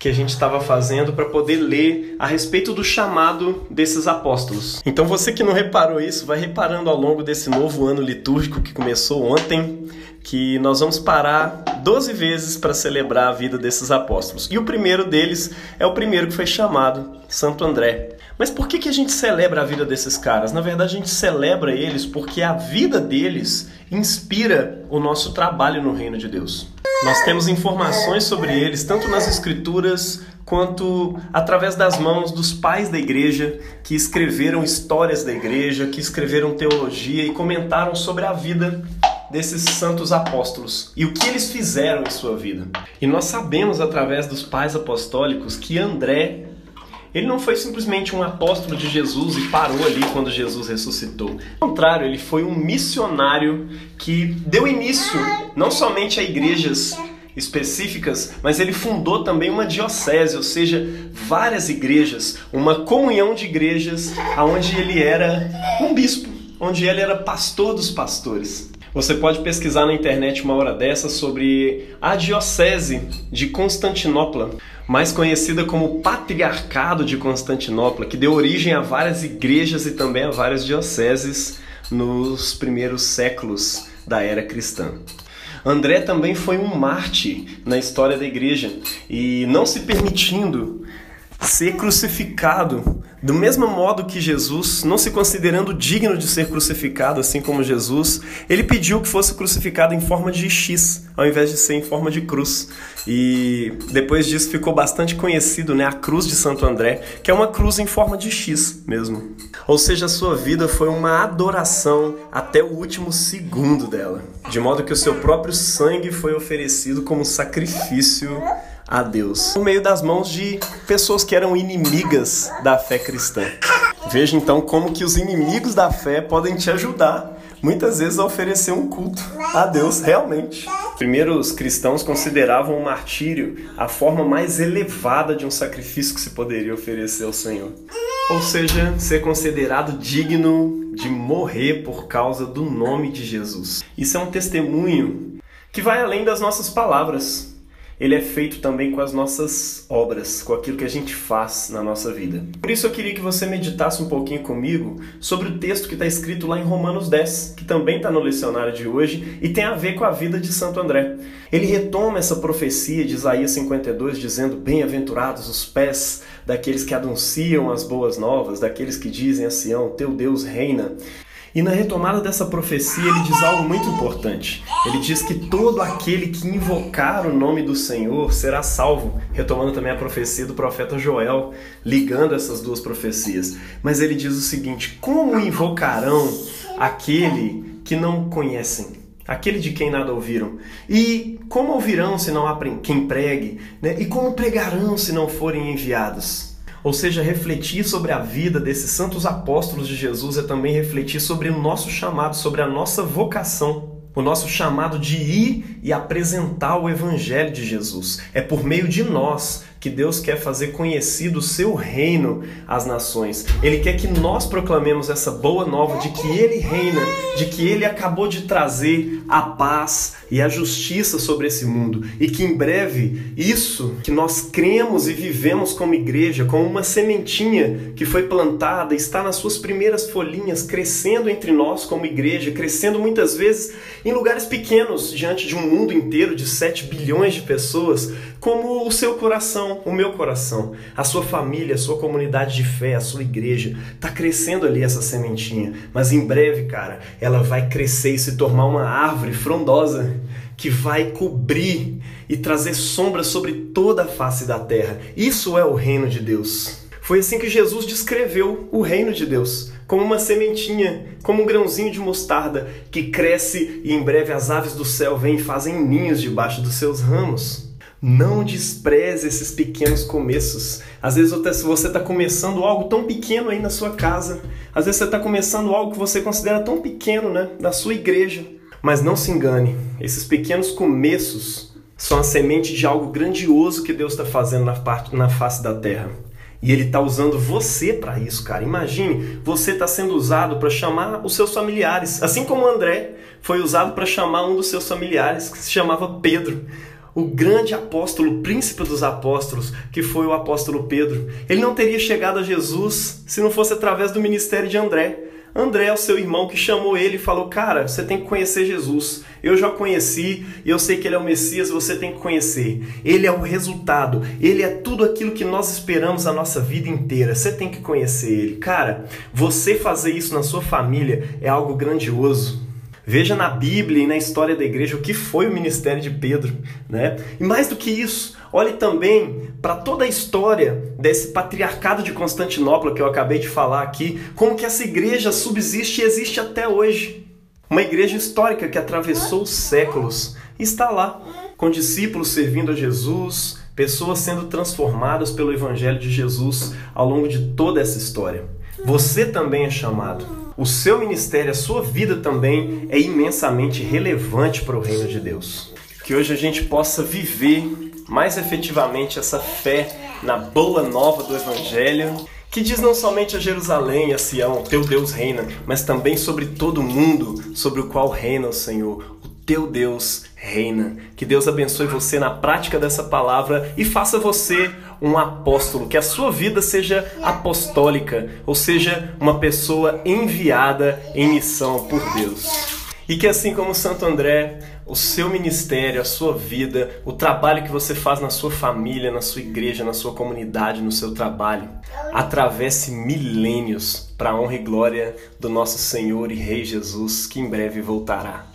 que 0.00 0.09
a 0.09 0.15
gente 0.15 0.31
estava 0.31 0.62
fazendo 0.62 1.12
para 1.12 1.27
poder 1.27 1.56
ler 1.56 2.16
a 2.19 2.27
respeito 2.27 2.72
do 2.72 2.83
chamado 2.83 3.66
desses 3.69 4.09
apóstolos. 4.09 4.81
Então 4.87 5.05
você 5.05 5.31
que 5.31 5.43
não 5.43 5.53
reparou 5.53 6.00
isso, 6.00 6.25
vai 6.25 6.38
reparando 6.38 6.88
ao 6.88 6.97
longo 6.97 7.22
desse 7.22 7.50
novo 7.50 7.87
ano 7.87 8.00
litúrgico 8.00 8.62
que 8.62 8.72
começou 8.72 9.31
ontem, 9.31 9.87
que 10.25 10.59
nós 10.60 10.81
vamos 10.81 10.99
parar 10.99 11.83
12 11.84 12.15
vezes 12.15 12.56
para 12.56 12.72
celebrar 12.72 13.28
a 13.28 13.33
vida 13.33 13.59
desses 13.59 13.91
apóstolos. 13.91 14.49
E 14.50 14.56
o 14.56 14.65
primeiro 14.65 15.05
deles 15.05 15.50
é 15.78 15.84
o 15.84 15.93
primeiro 15.93 16.28
que 16.28 16.33
foi 16.33 16.47
chamado 16.47 17.21
Santo 17.28 17.62
André. 17.62 18.16
Mas 18.41 18.49
por 18.49 18.67
que, 18.67 18.78
que 18.78 18.89
a 18.89 18.93
gente 18.93 19.12
celebra 19.12 19.61
a 19.61 19.65
vida 19.67 19.84
desses 19.84 20.17
caras? 20.17 20.51
Na 20.51 20.62
verdade, 20.62 20.97
a 20.97 20.99
gente 20.99 21.11
celebra 21.11 21.75
eles 21.75 22.06
porque 22.06 22.41
a 22.41 22.55
vida 22.55 22.99
deles 22.99 23.69
inspira 23.93 24.83
o 24.89 24.99
nosso 24.99 25.34
trabalho 25.34 25.83
no 25.83 25.93
reino 25.93 26.17
de 26.17 26.27
Deus. 26.27 26.69
Nós 27.05 27.23
temos 27.23 27.49
informações 27.49 28.25
sobre 28.25 28.59
eles, 28.59 28.83
tanto 28.83 29.09
nas 29.09 29.28
Escrituras 29.28 30.23
quanto 30.43 31.21
através 31.34 31.75
das 31.77 31.99
mãos 31.99 32.33
dos 32.33 32.51
pais 32.51 32.89
da 32.89 32.99
igreja 32.99 33.61
que 33.84 33.95
escreveram 33.95 34.65
histórias 34.65 35.22
da 35.22 35.33
igreja, 35.33 35.89
que 35.89 36.01
escreveram 36.01 36.55
teologia 36.55 37.27
e 37.27 37.34
comentaram 37.34 37.95
sobre 37.95 38.25
a 38.25 38.33
vida 38.33 38.83
desses 39.31 39.65
santos 39.65 40.12
apóstolos 40.12 40.93
e 40.97 41.05
o 41.05 41.12
que 41.12 41.28
eles 41.28 41.53
fizeram 41.53 42.05
em 42.05 42.11
sua 42.11 42.39
vida. 42.39 42.67
E 43.03 43.07
nós 43.07 43.27
sabemos 43.27 43.83
através 43.83 44.27
dos 44.27 44.43
pais 44.43 44.75
apostólicos 44.75 45.57
que 45.57 45.77
André 45.78 46.50
ele 47.15 47.26
não 47.26 47.38
foi 47.38 47.56
simplesmente 47.56 48.15
um 48.15 48.22
apóstolo 48.22 48.76
de 48.76 48.88
Jesus 48.88 49.37
e 49.37 49.48
parou 49.48 49.84
ali 49.84 50.00
quando 50.12 50.31
Jesus 50.31 50.69
ressuscitou. 50.69 51.38
Ao 51.60 51.69
contrário, 51.69 52.06
ele 52.06 52.19
foi 52.19 52.44
um 52.44 52.54
missionário 52.54 53.69
que 53.98 54.26
deu 54.47 54.66
início 54.66 55.19
não 55.56 55.71
somente 55.71 56.21
a 56.21 56.22
igrejas 56.22 56.97
específicas, 57.37 58.34
mas 58.43 58.60
ele 58.60 58.72
fundou 58.72 59.25
também 59.25 59.50
uma 59.50 59.66
diocese, 59.66 60.37
ou 60.37 60.43
seja, 60.43 60.87
várias 61.12 61.69
igrejas, 61.69 62.38
uma 62.53 62.84
comunhão 62.84 63.34
de 63.34 63.47
igrejas, 63.47 64.12
onde 64.38 64.77
ele 64.77 65.03
era 65.03 65.50
um 65.81 65.94
bispo, 65.94 66.28
onde 66.59 66.87
ele 66.87 67.00
era 67.00 67.16
pastor 67.16 67.75
dos 67.75 67.91
pastores. 67.91 68.69
Você 68.93 69.15
pode 69.15 69.39
pesquisar 69.41 69.87
na 69.87 69.95
internet 69.95 70.43
uma 70.43 70.55
hora 70.55 70.75
dessa 70.75 71.09
sobre 71.09 71.95
a 72.03 72.17
Diocese 72.17 73.03
de 73.31 73.47
Constantinopla, 73.47 74.51
mais 74.89 75.12
conhecida 75.12 75.65
como 75.65 76.01
Patriarcado 76.01 77.05
de 77.05 77.17
Constantinopla, 77.17 78.05
que 78.05 78.17
deu 78.17 78.33
origem 78.33 78.73
a 78.73 78.81
várias 78.81 79.23
igrejas 79.23 79.87
e 79.87 79.93
também 79.93 80.25
a 80.25 80.31
várias 80.31 80.67
dioceses 80.67 81.61
nos 81.89 82.53
primeiros 82.53 83.03
séculos 83.03 83.87
da 84.05 84.23
era 84.23 84.43
cristã. 84.43 84.95
André 85.65 86.01
também 86.01 86.34
foi 86.34 86.59
um 86.59 86.75
mártir 86.75 87.61
na 87.65 87.78
história 87.78 88.19
da 88.19 88.25
igreja 88.25 88.72
e 89.09 89.47
não 89.47 89.65
se 89.65 89.81
permitindo 89.81 90.84
ser 91.41 91.77
crucificado 91.77 93.03
do 93.23 93.34
mesmo 93.34 93.67
modo 93.67 94.06
que 94.06 94.21
Jesus, 94.21 94.83
não 94.83 94.97
se 94.97 95.11
considerando 95.11 95.75
digno 95.75 96.17
de 96.17 96.27
ser 96.27 96.49
crucificado, 96.49 97.21
assim 97.21 97.41
como 97.41 97.62
Jesus, 97.62 98.23
ele 98.49 98.63
pediu 98.63 99.01
que 99.01 99.09
fosse 99.09 99.34
crucificado 99.34 99.92
em 99.92 100.01
forma 100.01 100.33
de 100.33 100.48
X, 100.48 101.04
ao 101.21 101.27
invés 101.27 101.51
de 101.51 101.59
ser 101.59 101.75
em 101.75 101.83
forma 101.83 102.11
de 102.11 102.22
cruz. 102.22 102.69
E 103.07 103.75
depois 103.91 104.25
disso 104.25 104.49
ficou 104.49 104.75
bastante 104.75 105.15
conhecido, 105.15 105.75
né, 105.75 105.84
a 105.84 105.93
cruz 105.93 106.27
de 106.27 106.34
Santo 106.34 106.65
André, 106.65 107.03
que 107.22 107.31
é 107.31 107.34
uma 107.34 107.49
cruz 107.49 107.78
em 107.78 107.87
forma 107.87 108.17
de 108.17 108.31
X 108.31 108.83
mesmo. 108.87 109.37
Ou 109.67 109.77
seja, 109.77 110.07
a 110.07 110.09
sua 110.09 110.34
vida 110.34 110.67
foi 110.67 110.89
uma 110.89 111.22
adoração 111.22 112.17
até 112.33 112.63
o 112.63 112.69
último 112.69 113.13
segundo 113.13 113.87
dela, 113.87 114.22
de 114.49 114.59
modo 114.59 114.83
que 114.83 114.95
o 114.95 114.97
seu 114.97 115.17
próprio 115.17 115.53
sangue 115.53 116.11
foi 116.11 116.34
oferecido 116.34 117.03
como 117.03 117.22
sacrifício 117.22 118.43
a 118.89 119.03
Deus 119.03 119.53
por 119.53 119.63
meio 119.63 119.83
das 119.83 120.03
mãos 120.03 120.28
de 120.28 120.59
pessoas 120.87 121.22
que 121.22 121.37
eram 121.37 121.55
inimigas 121.55 122.51
da 122.65 122.78
fé 122.78 122.99
cristã. 122.99 123.45
Veja 124.11 124.37
então 124.37 124.61
como 124.63 124.93
que 124.93 125.05
os 125.05 125.19
inimigos 125.19 125.75
da 125.75 125.93
fé 125.93 126.22
podem 126.22 126.57
te 126.57 126.71
ajudar 126.71 127.40
muitas 127.62 127.98
vezes 127.98 128.18
a 128.18 128.24
oferecer 128.24 128.72
um 128.72 128.89
culto 128.89 129.22
a 129.54 129.66
Deus 129.66 130.01
realmente. 130.01 130.66
Primeiro, 130.97 131.39
os 131.39 131.53
cristãos 131.53 132.03
consideravam 132.03 132.78
o 132.78 132.84
martírio 132.84 133.57
a 133.77 133.89
forma 133.89 134.24
mais 134.24 134.60
elevada 134.60 135.34
de 135.34 135.47
um 135.47 135.51
sacrifício 135.51 136.15
que 136.15 136.21
se 136.21 136.30
poderia 136.30 136.74
oferecer 136.74 137.24
ao 137.24 137.33
Senhor. 137.33 137.72
Ou 138.30 138.41
seja, 138.41 138.98
ser 138.98 139.21
considerado 139.21 139.98
digno 139.98 140.92
de 140.95 141.09
morrer 141.09 141.83
por 141.83 142.07
causa 142.07 142.47
do 142.47 142.65
nome 142.65 143.10
de 143.10 143.24
Jesus. 143.24 143.83
Isso 143.97 144.16
é 144.16 144.21
um 144.21 144.30
testemunho 144.30 145.39
que 145.72 145.83
vai 145.83 146.01
além 146.01 146.24
das 146.24 146.41
nossas 146.41 146.68
palavras 146.68 147.49
ele 148.00 148.14
é 148.14 148.20
feito 148.20 148.60
também 148.60 148.91
com 148.91 149.00
as 149.02 149.12
nossas 149.12 149.84
obras, 149.86 150.42
com 150.42 150.54
aquilo 150.54 150.78
que 150.78 150.84
a 150.84 150.88
gente 150.88 151.14
faz 151.14 151.68
na 151.70 151.82
nossa 151.82 152.10
vida. 152.10 152.42
Por 152.58 152.70
isso 152.70 152.86
eu 152.86 152.91
queria 152.91 153.14
que 153.14 153.20
você 153.20 153.44
meditasse 153.44 154.02
um 154.02 154.08
pouquinho 154.08 154.42
comigo 154.42 154.97
sobre 155.20 155.48
o 155.48 155.58
texto 155.58 155.86
que 155.86 155.94
está 155.94 156.06
escrito 156.06 156.47
lá 156.47 156.58
em 156.58 156.64
Romanos 156.64 157.10
10, 157.10 157.54
que 157.58 157.64
também 157.64 157.98
está 157.98 158.10
no 158.10 158.20
lecionário 158.20 158.72
de 158.72 158.88
hoje 158.88 159.38
e 159.42 159.50
tem 159.50 159.64
a 159.64 159.74
ver 159.74 159.97
com 159.97 160.04
a 160.04 160.10
vida 160.10 160.41
de 160.41 160.50
Santo 160.50 160.80
André. 160.80 161.18
Ele 161.52 161.66
retoma 161.66 162.18
essa 162.18 162.36
profecia 162.36 163.04
de 163.04 163.12
Isaías 163.12 163.50
52, 163.50 164.18
dizendo: 164.18 164.56
Bem-aventurados 164.56 165.47
os 165.48 165.66
pés 165.66 166.22
daqueles 166.47 166.84
que 166.84 166.94
anunciam 166.94 167.70
as 167.70 167.84
boas 167.84 168.16
novas, 168.16 168.60
daqueles 168.60 168.97
que 168.97 169.10
dizem 169.10 169.44
a 169.44 169.50
Sião: 169.50 169.91
Teu 169.91 170.10
Deus 170.10 170.42
reina. 170.42 170.97
E 171.52 171.62
na 171.62 171.72
retomada 171.72 172.20
dessa 172.20 172.47
profecia, 172.47 173.02
ele 173.02 173.22
diz 173.24 173.42
algo 173.42 173.64
muito 173.64 173.88
importante. 173.88 174.62
Ele 174.86 175.00
diz 175.00 175.20
que 175.20 175.34
todo 175.34 175.82
aquele 175.82 176.28
que 176.28 176.47
invocar 176.47 177.26
o 177.26 177.36
nome 177.36 177.62
do 177.62 177.74
Senhor 177.74 178.32
será 178.32 178.62
salvo. 178.62 179.20
Retomando 179.32 179.72
também 179.72 179.91
a 179.91 179.97
profecia 179.97 180.47
do 180.47 180.54
profeta 180.54 180.97
Joel, 180.97 181.52
ligando 181.84 182.34
essas 182.34 182.60
duas 182.60 182.78
profecias. 182.78 183.56
Mas 183.82 184.00
ele 184.00 184.14
diz 184.14 184.32
o 184.32 184.41
seguinte: 184.41 184.98
Como 185.00 185.38
invocarão 185.41 186.28
aquele 186.78 187.80
que 187.84 187.97
não 187.97 188.30
conhecem? 188.30 189.00
Aquele 189.26 189.58
de 189.58 189.72
quem 189.72 189.91
nada 189.91 190.12
ouviram. 190.12 190.58
E 190.88 191.41
como 191.48 191.72
ouvirão 191.72 192.18
se 192.18 192.30
não 192.30 192.47
há 192.47 192.58
quem 192.82 193.06
pregue? 193.06 193.60
Né? 193.82 193.97
E 194.00 194.06
como 194.06 194.32
pregarão 194.32 194.97
se 194.97 195.12
não 195.12 195.28
forem 195.28 195.72
enviados? 195.72 196.49
Ou 196.82 196.92
seja, 196.92 197.22
refletir 197.22 197.84
sobre 197.84 198.12
a 198.12 198.18
vida 198.18 198.59
desses 198.59 198.91
santos 198.91 199.27
apóstolos 199.27 199.86
de 199.86 199.97
Jesus 199.97 200.38
é 200.38 200.42
também 200.42 200.72
refletir 200.72 201.21
sobre 201.21 201.48
o 201.48 201.60
nosso 201.60 201.91
chamado, 201.91 202.34
sobre 202.36 202.62
a 202.62 202.66
nossa 202.66 203.03
vocação. 203.03 204.00
O 204.15 204.22
nosso 204.22 204.48
chamado 204.48 204.98
de 204.98 205.16
ir 205.16 205.78
e 205.82 205.92
apresentar 205.92 206.78
o 206.78 206.88
Evangelho 206.88 207.53
de 207.53 207.65
Jesus. 207.65 208.21
É 208.34 208.41
por 208.41 208.65
meio 208.65 208.88
de 208.88 209.04
nós 209.04 209.65
que 209.80 209.88
Deus 209.88 210.21
quer 210.21 210.38
fazer 210.38 210.68
conhecido 210.68 211.38
o 211.38 211.42
seu 211.42 211.74
reino 211.74 212.44
às 212.68 212.84
nações. 212.84 213.47
Ele 213.62 213.78
quer 213.78 213.97
que 213.97 214.06
nós 214.06 214.44
proclamemos 214.44 215.09
essa 215.09 215.30
boa 215.30 215.65
nova 215.65 215.98
de 215.98 216.10
que 216.10 216.28
ele 216.28 216.59
reina, 216.59 217.00
de 217.38 217.47
que 217.47 217.66
ele 217.66 217.86
acabou 217.86 218.28
de 218.28 218.42
trazer 218.42 219.22
a 219.27 219.41
paz 219.41 220.16
e 220.30 220.41
a 220.42 220.48
justiça 220.48 221.18
sobre 221.18 221.47
esse 221.47 221.65
mundo 221.65 222.06
e 222.21 222.28
que 222.28 222.44
em 222.44 222.54
breve 222.54 223.32
isso 223.36 223.97
que 224.03 224.10
nós 224.10 224.42
cremos 224.53 225.09
e 225.09 225.15
vivemos 225.15 225.72
como 225.72 225.94
igreja, 225.94 226.44
como 226.44 226.65
uma 226.65 226.83
sementinha 226.83 227.92
que 227.97 228.04
foi 228.04 228.24
plantada, 228.24 228.94
está 228.94 229.22
nas 229.22 229.36
suas 229.36 229.56
primeiras 229.56 230.10
folhinhas, 230.10 230.62
crescendo 230.62 231.28
entre 231.28 231.53
nós 231.53 231.84
como 231.84 232.04
igreja, 232.04 232.50
crescendo 232.50 232.98
muitas 232.98 233.34
vezes 233.34 233.72
em 234.04 234.12
lugares 234.12 234.44
pequenos 234.44 235.10
diante 235.10 235.47
de 235.47 235.56
um 235.56 235.62
mundo 235.62 235.92
inteiro 235.92 236.36
de 236.36 236.47
7 236.47 236.84
bilhões 236.84 237.34
de 237.34 237.42
pessoas, 237.42 238.12
como 238.41 238.87
o 238.87 238.91
seu 238.91 239.15
coração, 239.16 239.83
o 239.84 239.92
meu 239.92 240.15
coração, 240.15 240.72
a 240.97 241.04
sua 241.04 241.22
família, 241.22 241.75
a 241.75 241.78
sua 241.78 241.98
comunidade 241.98 242.57
de 242.57 242.65
fé, 242.65 242.95
a 242.95 243.01
sua 243.01 243.21
igreja. 243.21 243.77
Está 243.95 244.09
crescendo 244.09 244.66
ali 244.66 244.83
essa 244.83 245.03
sementinha, 245.03 245.75
mas 245.92 246.10
em 246.10 246.27
breve, 246.27 246.65
cara, 246.65 247.01
ela 247.21 247.42
vai 247.42 247.69
crescer 247.69 248.15
e 248.15 248.19
se 248.19 248.37
tornar 248.37 248.65
uma 248.65 248.84
árvore 248.84 249.34
frondosa 249.34 250.16
que 250.57 250.71
vai 250.71 251.10
cobrir 251.10 252.01
e 252.28 252.37
trazer 252.37 252.75
sombra 252.75 253.22
sobre 253.22 253.53
toda 253.75 254.04
a 254.04 254.09
face 254.09 254.47
da 254.47 254.59
terra. 254.59 254.98
Isso 255.15 255.59
é 255.59 255.65
o 255.65 255.75
reino 255.75 256.09
de 256.09 256.21
Deus. 256.21 256.87
Foi 257.02 257.19
assim 257.19 257.38
que 257.38 257.49
Jesus 257.49 257.85
descreveu 257.85 258.69
o 258.71 258.81
reino 258.81 259.12
de 259.12 259.26
Deus, 259.26 259.73
como 259.87 260.02
uma 260.02 260.19
sementinha, 260.19 261.07
como 261.23 261.43
um 261.43 261.47
grãozinho 261.47 261.90
de 261.90 261.99
mostarda 261.99 262.69
que 262.90 263.04
cresce 263.11 263.81
e 263.85 263.93
em 263.93 264.02
breve 264.02 264.33
as 264.33 264.50
aves 264.50 264.75
do 264.75 264.85
céu 264.85 265.19
vêm 265.19 265.37
e 265.37 265.43
fazem 265.43 265.83
ninhos 265.83 266.21
debaixo 266.21 266.62
dos 266.62 266.75
seus 266.75 267.00
ramos. 267.00 267.70
Não 268.02 268.42
despreze 268.42 269.28
esses 269.28 269.50
pequenos 269.50 270.04
começos. 270.04 270.80
Às 271.02 271.16
vezes 271.16 271.32
você 271.62 271.87
está 271.87 272.00
começando 272.00 272.64
algo 272.64 272.85
tão 272.85 273.04
pequeno 273.04 273.50
aí 273.50 273.61
na 273.61 273.68
sua 273.68 273.90
casa. 273.90 274.40
Às 274.75 274.87
vezes 274.87 274.99
você 274.99 275.04
está 275.04 275.18
começando 275.18 275.75
algo 275.75 275.92
que 275.92 275.99
você 275.99 276.23
considera 276.23 276.61
tão 276.61 276.80
pequeno, 276.80 277.30
né? 277.30 277.50
Na 277.61 277.73
sua 277.73 277.92
igreja. 277.92 278.42
Mas 278.80 279.02
não 279.02 279.14
se 279.14 279.30
engane, 279.30 279.76
esses 280.00 280.25
pequenos 280.25 280.70
começos 280.70 281.75
são 281.94 282.20
a 282.20 282.25
semente 282.25 282.75
de 282.75 282.87
algo 282.87 283.12
grandioso 283.12 283.82
que 283.82 283.92
Deus 283.92 284.12
está 284.12 284.25
fazendo 284.25 284.64
na, 284.64 284.73
parte, 284.73 285.14
na 285.14 285.28
face 285.28 285.62
da 285.62 285.75
terra. 285.75 286.08
E 286.62 286.73
Ele 286.73 286.85
está 286.85 287.00
usando 287.00 287.38
você 287.38 287.92
para 287.92 288.18
isso, 288.18 288.42
cara. 288.42 288.64
Imagine, 288.64 289.40
você 289.44 289.73
está 289.73 289.87
sendo 289.87 290.14
usado 290.14 290.58
para 290.58 290.70
chamar 290.70 291.23
os 291.23 291.35
seus 291.35 291.52
familiares. 291.52 292.23
Assim 292.23 292.44
como 292.44 292.66
André 292.66 293.16
foi 293.42 293.61
usado 293.61 293.92
para 293.92 294.06
chamar 294.06 294.47
um 294.47 294.56
dos 294.56 294.68
seus 294.68 294.88
familiares, 294.88 295.50
que 295.50 295.58
se 295.58 295.70
chamava 295.70 296.18
Pedro 296.20 296.64
o 297.14 297.25
grande 297.25 297.75
apóstolo, 297.75 298.40
príncipe 298.40 298.85
dos 298.85 299.02
apóstolos, 299.02 299.73
que 299.92 300.02
foi 300.02 300.26
o 300.26 300.33
apóstolo 300.33 300.85
Pedro. 300.85 301.28
Ele 301.49 301.61
não 301.61 301.75
teria 301.75 301.99
chegado 301.99 302.38
a 302.38 302.42
Jesus 302.42 303.23
se 303.26 303.40
não 303.40 303.50
fosse 303.50 303.73
através 303.73 304.12
do 304.12 304.21
ministério 304.21 304.68
de 304.68 304.76
André. 304.76 305.30
André 305.54 305.87
é 305.87 305.92
o 305.92 305.97
seu 305.97 306.16
irmão 306.16 306.47
que 306.47 306.57
chamou 306.57 306.97
ele 306.97 307.16
e 307.16 307.18
falou: 307.18 307.49
Cara, 307.49 307.87
você 307.88 308.04
tem 308.04 308.21
que 308.21 308.28
conhecer 308.28 308.66
Jesus. 308.66 309.25
Eu 309.42 309.57
já 309.57 309.68
conheci 309.68 310.47
e 310.64 310.71
eu 310.71 310.78
sei 310.78 310.99
que 310.99 311.09
ele 311.09 311.16
é 311.16 311.18
o 311.18 311.25
Messias, 311.25 311.71
você 311.71 311.97
tem 311.97 312.12
que 312.12 312.21
conhecer. 312.21 312.87
Ele 313.04 313.26
é 313.26 313.33
o 313.33 313.40
resultado, 313.40 314.23
ele 314.40 314.62
é 314.62 314.68
tudo 314.68 315.04
aquilo 315.04 315.33
que 315.33 315.45
nós 315.45 315.73
esperamos 315.73 316.26
a 316.26 316.33
nossa 316.33 316.61
vida 316.61 316.88
inteira. 316.88 317.35
Você 317.35 317.50
tem 317.50 317.68
que 317.68 317.80
conhecer 317.80 318.30
ele. 318.30 318.57
Cara, 318.57 319.07
você 319.33 319.75
fazer 319.75 320.12
isso 320.12 320.35
na 320.35 320.42
sua 320.42 320.62
família 320.62 321.28
é 321.40 321.49
algo 321.49 321.75
grandioso. 321.75 322.70
Veja 323.06 323.35
na 323.35 323.49
Bíblia 323.49 324.04
e 324.04 324.06
na 324.06 324.16
história 324.16 324.54
da 324.54 324.64
igreja 324.64 324.97
o 324.97 325.00
que 325.00 325.14
foi 325.14 325.47
o 325.47 325.52
ministério 325.52 326.02
de 326.02 326.11
Pedro, 326.11 326.52
né? 326.88 327.16
E 327.38 327.44
mais 327.44 327.66
do 327.66 327.76
que 327.76 327.90
isso, 327.90 328.37
olhe 328.52 328.75
também 328.75 329.50
para 329.62 329.76
toda 329.76 330.04
a 330.04 330.08
história 330.08 330.92
desse 330.99 331.28
patriarcado 331.28 332.02
de 332.02 332.12
Constantinopla 332.12 332.94
que 332.94 333.00
eu 333.00 333.06
acabei 333.06 333.38
de 333.38 333.49
falar 333.49 333.82
aqui, 333.82 334.20
como 334.35 334.54
que 334.54 334.64
essa 334.66 334.85
igreja 334.85 335.32
subsiste 335.32 336.00
e 336.00 336.04
existe 336.04 336.40
até 336.40 336.68
hoje. 336.68 337.26
Uma 337.68 337.82
igreja 337.82 338.16
histórica 338.16 338.68
que 338.68 338.78
atravessou 338.78 339.42
os 339.42 339.50
séculos 339.50 340.37
e 340.58 340.62
está 340.62 340.90
lá, 340.90 341.20
com 341.56 341.70
discípulos 341.70 342.28
servindo 342.28 342.73
a 342.73 342.75
Jesus, 342.75 343.58
pessoas 343.75 344.18
sendo 344.18 344.47
transformadas 344.47 345.30
pelo 345.30 345.52
evangelho 345.52 345.99
de 345.99 346.11
Jesus 346.11 346.75
ao 346.94 347.08
longo 347.08 347.28
de 347.28 347.52
toda 347.54 347.80
essa 347.80 347.97
história. 347.97 348.44
Você 348.85 349.25
também 349.25 349.64
é 349.64 349.70
chamado 349.70 350.39
o 350.61 350.66
seu 350.66 350.99
ministério, 350.99 351.50
a 351.50 351.54
sua 351.54 351.80
vida 351.80 352.16
também 352.16 352.87
é 352.90 353.00
imensamente 353.00 353.83
relevante 353.83 354.61
para 354.62 354.76
o 354.76 354.83
reino 354.83 355.09
de 355.09 355.19
Deus. 355.19 355.73
Que 356.05 356.14
hoje 356.14 356.35
a 356.35 356.37
gente 356.37 356.64
possa 356.64 357.02
viver 357.02 357.64
mais 358.07 358.37
efetivamente 358.37 359.19
essa 359.19 359.38
fé 359.38 359.88
na 360.23 360.37
boa 360.37 360.83
nova 360.83 361.23
do 361.23 361.35
Evangelho, 361.35 362.14
que 362.50 362.61
diz 362.61 362.79
não 362.79 362.95
somente 362.95 363.38
a 363.38 363.40
Jerusalém, 363.40 364.12
a 364.12 364.19
Sião, 364.19 364.62
teu 364.62 364.85
Deus 364.85 365.12
reina, 365.12 365.49
mas 365.64 365.83
também 365.83 366.19
sobre 366.19 366.45
todo 366.45 366.83
o 366.83 366.85
mundo, 366.85 367.57
sobre 367.57 367.81
o 367.81 367.87
qual 367.87 368.11
reina 368.11 368.47
o 368.47 368.52
Senhor, 368.52 369.17
o 369.25 369.29
teu 369.47 369.67
Deus 369.67 370.26
reina. 370.40 370.97
Que 371.14 371.26
Deus 371.26 371.47
abençoe 371.47 371.87
você 371.87 372.18
na 372.18 372.30
prática 372.30 372.78
dessa 372.78 373.04
palavra 373.04 373.73
e 373.76 373.85
faça 373.85 374.18
você 374.18 374.70
um 375.00 375.18
apóstolo, 375.18 375.87
que 375.87 375.99
a 375.99 376.02
sua 376.02 376.32
vida 376.32 376.62
seja 376.62 377.11
apostólica, 377.23 378.28
ou 378.47 378.54
seja, 378.54 379.14
uma 379.20 379.38
pessoa 379.38 380.00
enviada 380.04 381.00
em 381.14 381.28
missão 381.28 381.85
por 381.85 382.00
Deus. 382.14 382.80
E 383.06 383.16
que 383.16 383.26
assim 383.26 383.54
como 383.54 383.75
Santo 383.75 384.06
André, 384.06 384.61
o 384.87 384.94
seu 384.94 385.28
ministério, 385.28 386.00
a 386.00 386.04
sua 386.04 386.32
vida, 386.32 386.90
o 387.04 387.12
trabalho 387.12 387.62
que 387.62 387.70
você 387.70 387.94
faz 387.94 388.20
na 388.20 388.30
sua 388.30 388.50
família, 388.50 389.11
na 389.11 389.20
sua 389.20 389.42
igreja, 389.42 389.85
na 389.85 389.92
sua 389.92 390.12
comunidade, 390.12 390.80
no 390.80 390.92
seu 390.92 391.12
trabalho, 391.12 391.68
atravesse 392.12 392.90
milênios 392.92 394.12
para 394.16 394.30
a 394.30 394.40
honra 394.40 394.54
e 394.54 394.59
glória 394.59 395.16
do 395.38 395.49
nosso 395.49 395.76
Senhor 395.78 396.30
e 396.30 396.37
Rei 396.37 396.64
Jesus, 396.64 397.26
que 397.26 397.40
em 397.40 397.49
breve 397.49 397.80
voltará. 397.80 398.50